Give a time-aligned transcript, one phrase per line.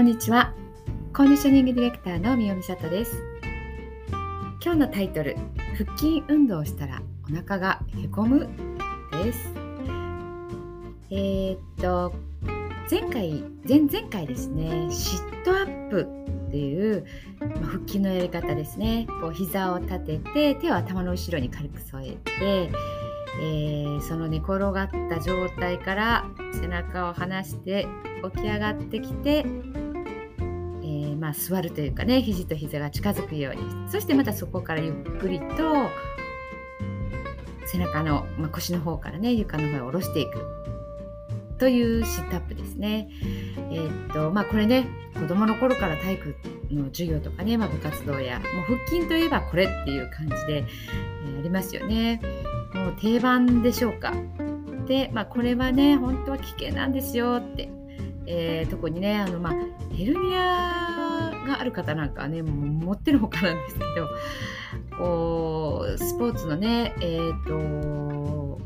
[0.00, 0.54] こんにちは。
[1.14, 3.22] コンディショニングディレクターの三尾美里です。
[4.64, 5.36] 今日のタイトル、
[5.76, 8.48] 腹筋運動をしたらお腹がへこむ？
[9.22, 9.52] です。
[11.10, 12.14] えー、っと、
[12.90, 16.08] 前回、前々回ですね、シットアップ
[16.48, 17.04] っていう、
[17.38, 19.06] まあ、腹筋のやり方ですね。
[19.20, 22.70] こう膝を立てて、手を頭の後ろに軽く添えて、
[23.42, 27.86] えー、その寝転がった状態から背中を離して
[28.34, 29.44] 起き上がってきて、
[31.20, 35.46] まあ、座るというかね肘と膝が近づくようにそしてまたそこからゆっくりと
[37.66, 40.60] 背中の、まあ、腰の方からね床の方へ下ろしていく
[41.58, 43.10] というシットアップですね。
[43.70, 46.34] えー、っとまあこれね子供の頃から体育
[46.70, 52.22] の授業とかね、まあ、部活動やもう腹筋といえばこれっていう感じで、えー、ありますよね。
[52.72, 54.14] もう定番でしょうか。
[54.86, 57.68] で、まあ、これはね本当は危険なんですよって、
[58.32, 59.54] えー、特にねあの、まあ、
[59.92, 62.52] ヘルニアがある方なんかはねもう
[62.86, 68.60] 持ってるほかなんですけどこうスポーツのねえ、ー、と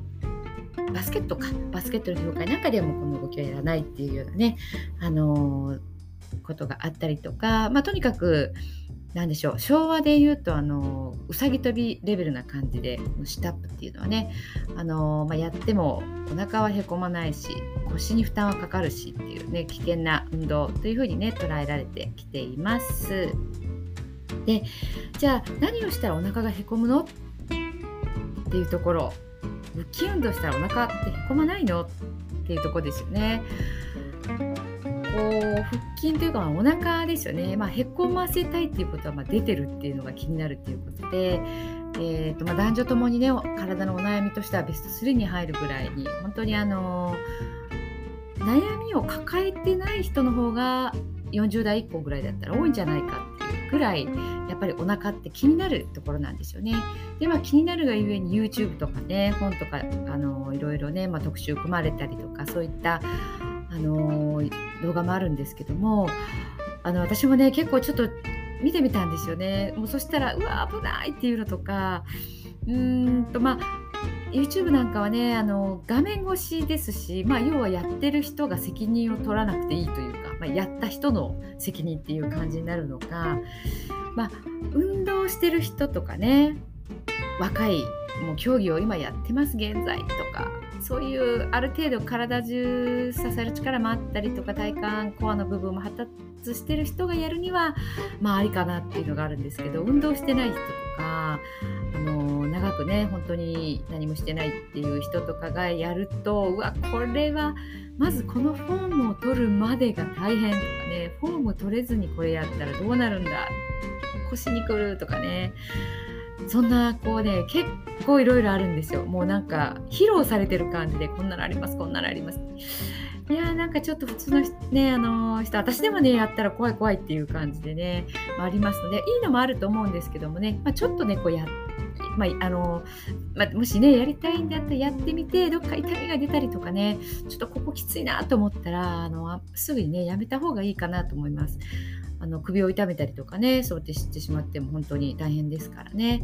[0.93, 4.59] バスケットかバスケットの業界なんかでもこの動きはやらないっていうようなね
[5.01, 5.79] あの
[6.43, 8.53] ことがあったりとか、まあ、とにかく
[9.15, 14.33] 何でしょう昭和で言うとあのうさぎ跳びレベルな感じでシタップっていうのはね
[14.77, 17.49] あの、まあ、やってもお腹はへこまないし
[17.91, 23.29] 腰に負担はかかるしっていうね危険な運動というふうにね捉えられてきています。
[24.47, 24.65] で
[25.19, 27.03] じゃあ何をしたらお腹がへこむの？
[27.03, 27.07] っ
[28.51, 29.13] ていうところ
[29.75, 31.83] 腹筋運動したらお腹ってへこまないの？
[31.83, 31.89] っ
[32.47, 33.43] ていうところですよね。
[35.15, 41.41] こう腹筋というかお腹ですよね、まあ、へこませたいっていうことはま出てるっていうのが気になるっていうことで、
[42.01, 47.17] えーとまあ、男女ともにね体のお悩みとしてはベスト3に入るぐらいに本当にあの
[48.39, 50.93] 悩みを抱えてない人の方が
[51.33, 54.05] 40代以降ぐらいだったら多いんじゃないかっていうぐらい
[54.49, 56.75] やっぱりお腹って気になるところなんですよね。
[57.19, 63.01] でまあ気になるがゆえに YouTube とかね本とかあのいろいろね、まあ、特集組まれたりとかそういった
[63.75, 64.43] あの
[64.83, 66.09] 動画もあるんですけども
[66.83, 68.09] あの私もね結構ちょっと
[68.63, 69.75] 見てみたんですよね。
[69.77, 72.05] もうそしたらうわ危ないっていうのとか
[72.67, 73.85] うーんとまあ
[74.33, 83.39] YouTube なんかはねあの画面越しですし、まあ、要はやってる人が責任を取らなくていいというか、まあ、やった人の責任っていう感じになるのか、
[84.17, 84.31] まあ、
[84.73, 86.57] 運動してる人とかね
[87.41, 87.81] 若い
[88.25, 90.51] もう競技を今やってます現在とか
[90.85, 97.75] そういうある程度体中支える力もあったりとか体幹コアの部分も発達してる人がやるには
[98.21, 100.63] まあありかなっていうのがあるんですけど運動してない人と
[100.99, 101.41] か
[101.95, 107.55] あの長くね本当に何もしてないっていう人とかがやるとうわこれは
[107.97, 113.49] まずこのフォームを取るまでが大変とかねフォーム取れずにこれやったらどうなるんだ
[114.29, 115.55] 腰にくるとかね
[116.47, 117.67] そんなこうね結
[118.07, 122.41] 構いろいろあるんですよもうなんか披露されてる感じでこんなのありますこんなのあります
[123.31, 124.41] いやーなんかちょっと普通の
[124.71, 128.07] ねあの人私でもねやったら怖い怖いっていう感じでね、
[128.37, 131.47] まあ、ありますのでいいのもあると思うんですけどもね、まあ、ちょっとねこうや
[132.17, 132.85] まあ、あの
[133.35, 141.59] まあ、もしねやりたいんだったらやってみてどっか痛みが出たりとかねちょっとここきついなと思ったらあのすぐにねやめた方がいいかなと思います。
[142.21, 146.23] あの首を痛めたりとかねそうって知ってしまっても本当に大変ですからね。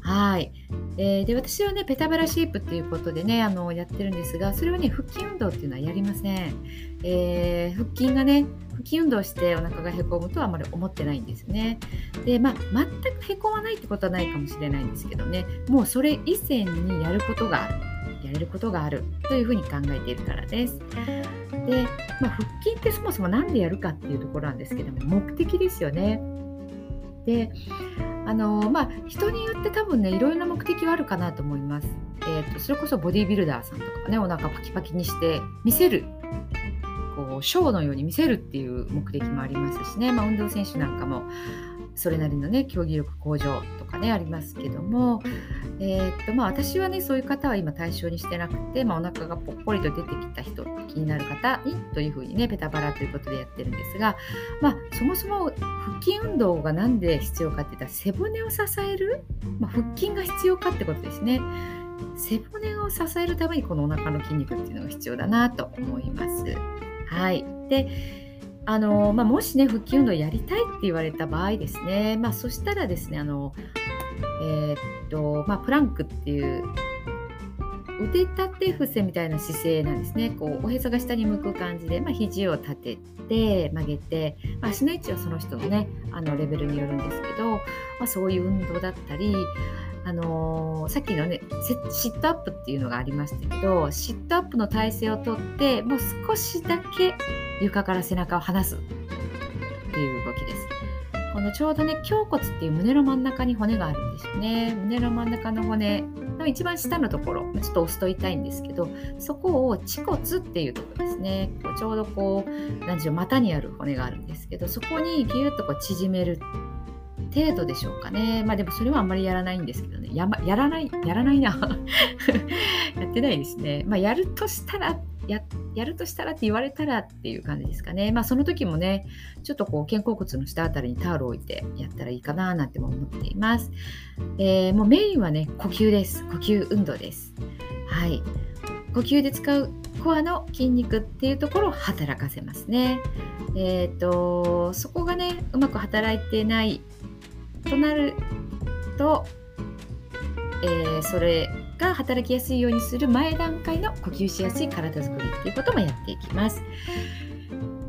[0.00, 0.52] はい、
[0.96, 6.54] えー、で私はねペタバラシープっていうことでねあのやってるんですがそれはね腹筋運動っていうのはやりません。
[7.02, 11.78] えー、腹筋がね腹筋運動してお腹がへこむとはあまり思ってないんですね。
[12.24, 12.86] でまあ全
[13.18, 17.93] くへこまないってことはないかもしれないんですけどねもうそれ以前にやることがある
[18.34, 20.78] れることがあるというふうに考えているからです。
[21.66, 21.86] で、
[22.20, 26.20] まあ、腹筋ってそもそも何でやるかっていうところなんですけども目的ですよね。
[27.26, 27.50] で
[28.26, 31.88] あのまあ人によって多分ねいろいろな目的はあるかなと思います。
[32.22, 36.04] えーと、それこそボディービルダーさんとかねお腹パキパキにして見せる
[37.16, 41.22] こうショーのように見せるっていう目的もありますしね、まあ、運動選手なんかも
[41.94, 45.22] それなりのね競技力向上とかねありますけども、
[45.78, 54.16] えー、っとまあ、私はねそういう方は今対象にしてなくて、まあ、お腹がぽっこりと出てきた人気になる方にというふうにねペタバラということでやってるんですが、
[54.60, 59.24] まあ、そもそも腹筋運動が何で必要かっていったら背骨を支える、
[59.60, 61.40] まあ、腹筋が必要かってことですね。
[62.16, 66.44] 背骨を支えるためにこのお腹の筋肉っていうのが必要だなと思います。
[67.06, 68.23] はい、で
[68.66, 73.52] あのまあ、もしね腹筋運動やりたいって言われた場合ですね、まあ、そしたらですねあの、
[74.42, 74.78] えー、っ
[75.10, 76.64] とまあ、プランクっていう
[78.00, 80.30] 腕立て伏せみたいな姿勢なんですね。
[80.30, 87.58] こうおへそが下に向く感じで、まあ、肘を立てて曲げて、まあ、足の位置はその人のねあのレベルによるんですけど、ま
[88.02, 89.34] あ、そういう運動だったり
[90.04, 91.40] あのー、さっきのね
[91.90, 97.14] シットアップっていうのがありましたけどシットアップの体勢をとってもう少しだけ
[97.60, 100.68] 床から背中を離すっていう動きです。
[101.32, 104.74] このちょうどね胸骨っていう胸の真ん中に骨があるんですよね。
[104.74, 106.04] 胸の真ん中の骨
[106.38, 116.38] の一番下のところちょっと押すと痛いんですけどそこを恥骨っていうところですねこうちょうどこう何でしょう股にある骨があるんですけどそこにギュッとこう縮める
[117.34, 118.44] 程度でしょうかね。
[118.46, 120.10] まあでもそれはあんまりやらないんですけどね。
[120.12, 121.50] や,、ま、やらない、やらないな。
[122.98, 123.84] やってないですね。
[123.86, 125.42] まあやるとしたらや
[125.74, 128.12] やるとしたらって言われたらっていう感じですかね。
[128.12, 129.06] まあその時もね、
[129.42, 133.70] ちょっとこう肩甲骨の下あたりにタオルを置いてやったらいいかななんても思っています。
[134.38, 136.24] えー、もうメインはね、呼吸です。
[136.26, 137.34] 呼吸運動です。
[137.88, 138.22] はい。
[138.94, 139.70] 呼吸で使う
[140.04, 143.00] コアの筋肉っていうところを働かせますね。
[143.56, 146.80] えっ、ー、と、そこがね、うまく働いてない
[147.64, 148.14] となる
[148.98, 149.24] と、
[150.62, 156.62] えー、それが働きやすいようにする前段階の呼吸しやすい体づくりっていうこともやっていきます。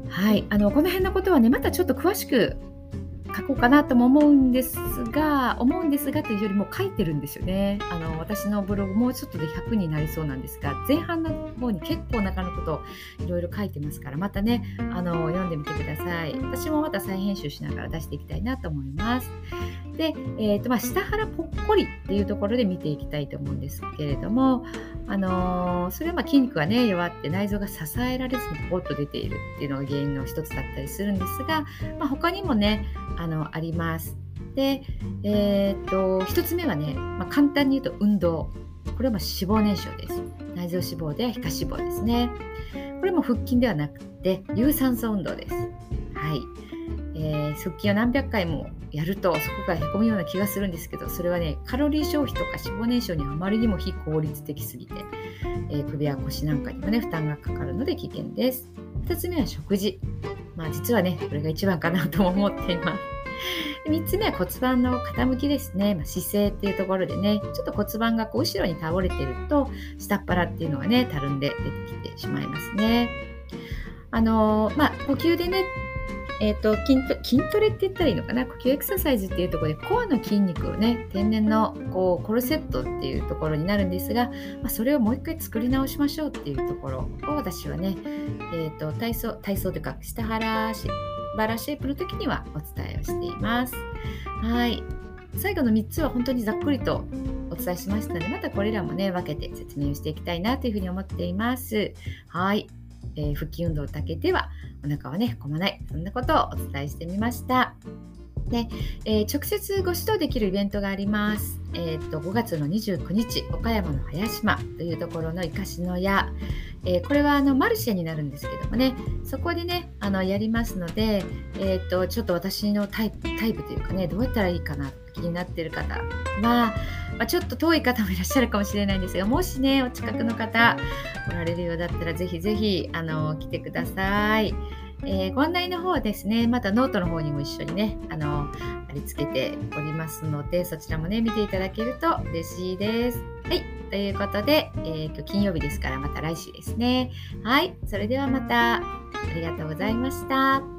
[0.09, 2.55] はい、あのこの辺のことはねまたちょっと詳しく
[3.35, 4.77] 書こうかなとも思うんです
[5.11, 7.79] が思うんですがというよりも書いてるんですよね。
[7.91, 12.81] あの私のブログもうちょっとで100になりそうなんですが前半の方に結構中のこと
[13.23, 16.35] いろいろ書いてますからまたねあの読んでみてください。
[16.39, 19.29] 私もまた再編集しながら出していきたいなと思います。
[19.97, 24.65] で、えーとまあ、下腹ぽっこりっていうところで見ていきたいと思うんですけれども、
[25.07, 31.65] あのー、それはま筋肉がね弱って内臓が支えられずにポコッと出ているっていうのが原因の一つだったりするんですが、
[31.99, 32.85] まあ、他にもね
[33.17, 34.17] あのあります。
[34.55, 34.83] で、
[35.23, 38.49] えーと、1つ目はね、まあ、簡単に言うと運動。
[38.95, 40.21] これは脂肪燃焼です。
[40.55, 42.29] 内臓脂肪では皮下脂肪ですね。
[43.01, 45.53] これも腹筋ではなくて有酸素運動です。
[45.53, 46.41] はい。
[47.15, 54.93] えー、腹筋を何百回もやるとそこがへこむような気がするんですけどそれはねカロリー消費とか脂肪燃焼にあまりにも非効率的すぎて、
[55.69, 58.69] えー、首や腰なんかにもね負担がかかるので危険です。
[59.05, 59.99] 2つ目は食事。
[60.55, 62.99] まあ実はねこれが一番かなと思っています。
[63.89, 69.69] 3つ目は骨盤の傾きですね、まあ、姿勢っていうところでねちょっと骨盤がこう後ろに倒れてると
[69.99, 73.09] 下っ腹っていうのがねたるんで出てきてしまいますね。
[74.11, 75.63] あのー、まあ呼吸でね
[76.41, 78.45] えーと、筋筋トレって言ったらいいのかな？
[78.45, 84.29] 呼吸エクササイズっていうところでコアの筋肉をね天然のこうコルセットっていうところになるんですが、
[84.61, 87.95] まあ、それをもう一回作り直しましょうっていうところを私はね、
[88.53, 90.73] えーと、体操体操というか下腹
[91.37, 93.73] バラシェイプの時にはお伝えをしています。
[94.41, 94.83] はい
[95.37, 97.03] 最後の3つは本当にざっくりと
[97.49, 101.93] お伝えしましたのでまたこれらもね分けて説明をしていきたいなというふうに思っています。
[102.27, 102.67] はい
[103.15, 104.49] えー、腹筋運動だけでは
[104.83, 107.75] お腹はねへこまないそんなことをお伝えしてみました。
[108.47, 108.67] で、
[109.05, 111.61] えー、直接ご指導できるイベントがあります。
[111.73, 116.31] えーと、5月の29日岡山の早島というところの生かしの屋、
[116.85, 121.23] えー、これはあのマルシェになるんですけどもねそこでねあのやりますので、
[121.59, 126.03] えーと、ちょっと私のタイプタイプというかねどうやったらいいかな気になってる方は、
[126.41, 126.73] ま
[127.19, 130.77] あ、ちょっと遠い方もいらっしゃるかもしれないんですがもしねお近くの方
[131.29, 134.53] おられるようだったらぜひぜひあの来てください。
[135.03, 138.47] えー、ご案内の方はですね、またノートの方にも一緒にね、あの、
[138.87, 143.34] 貼り付けておりますので、そちらもね、見ていただけると嬉しいです。
[143.89, 147.11] ということで、えー、今日金曜日ですから、また来週ですね。
[147.43, 147.75] はい。
[147.85, 148.81] それではまた、あ
[149.33, 150.74] りがとうございました。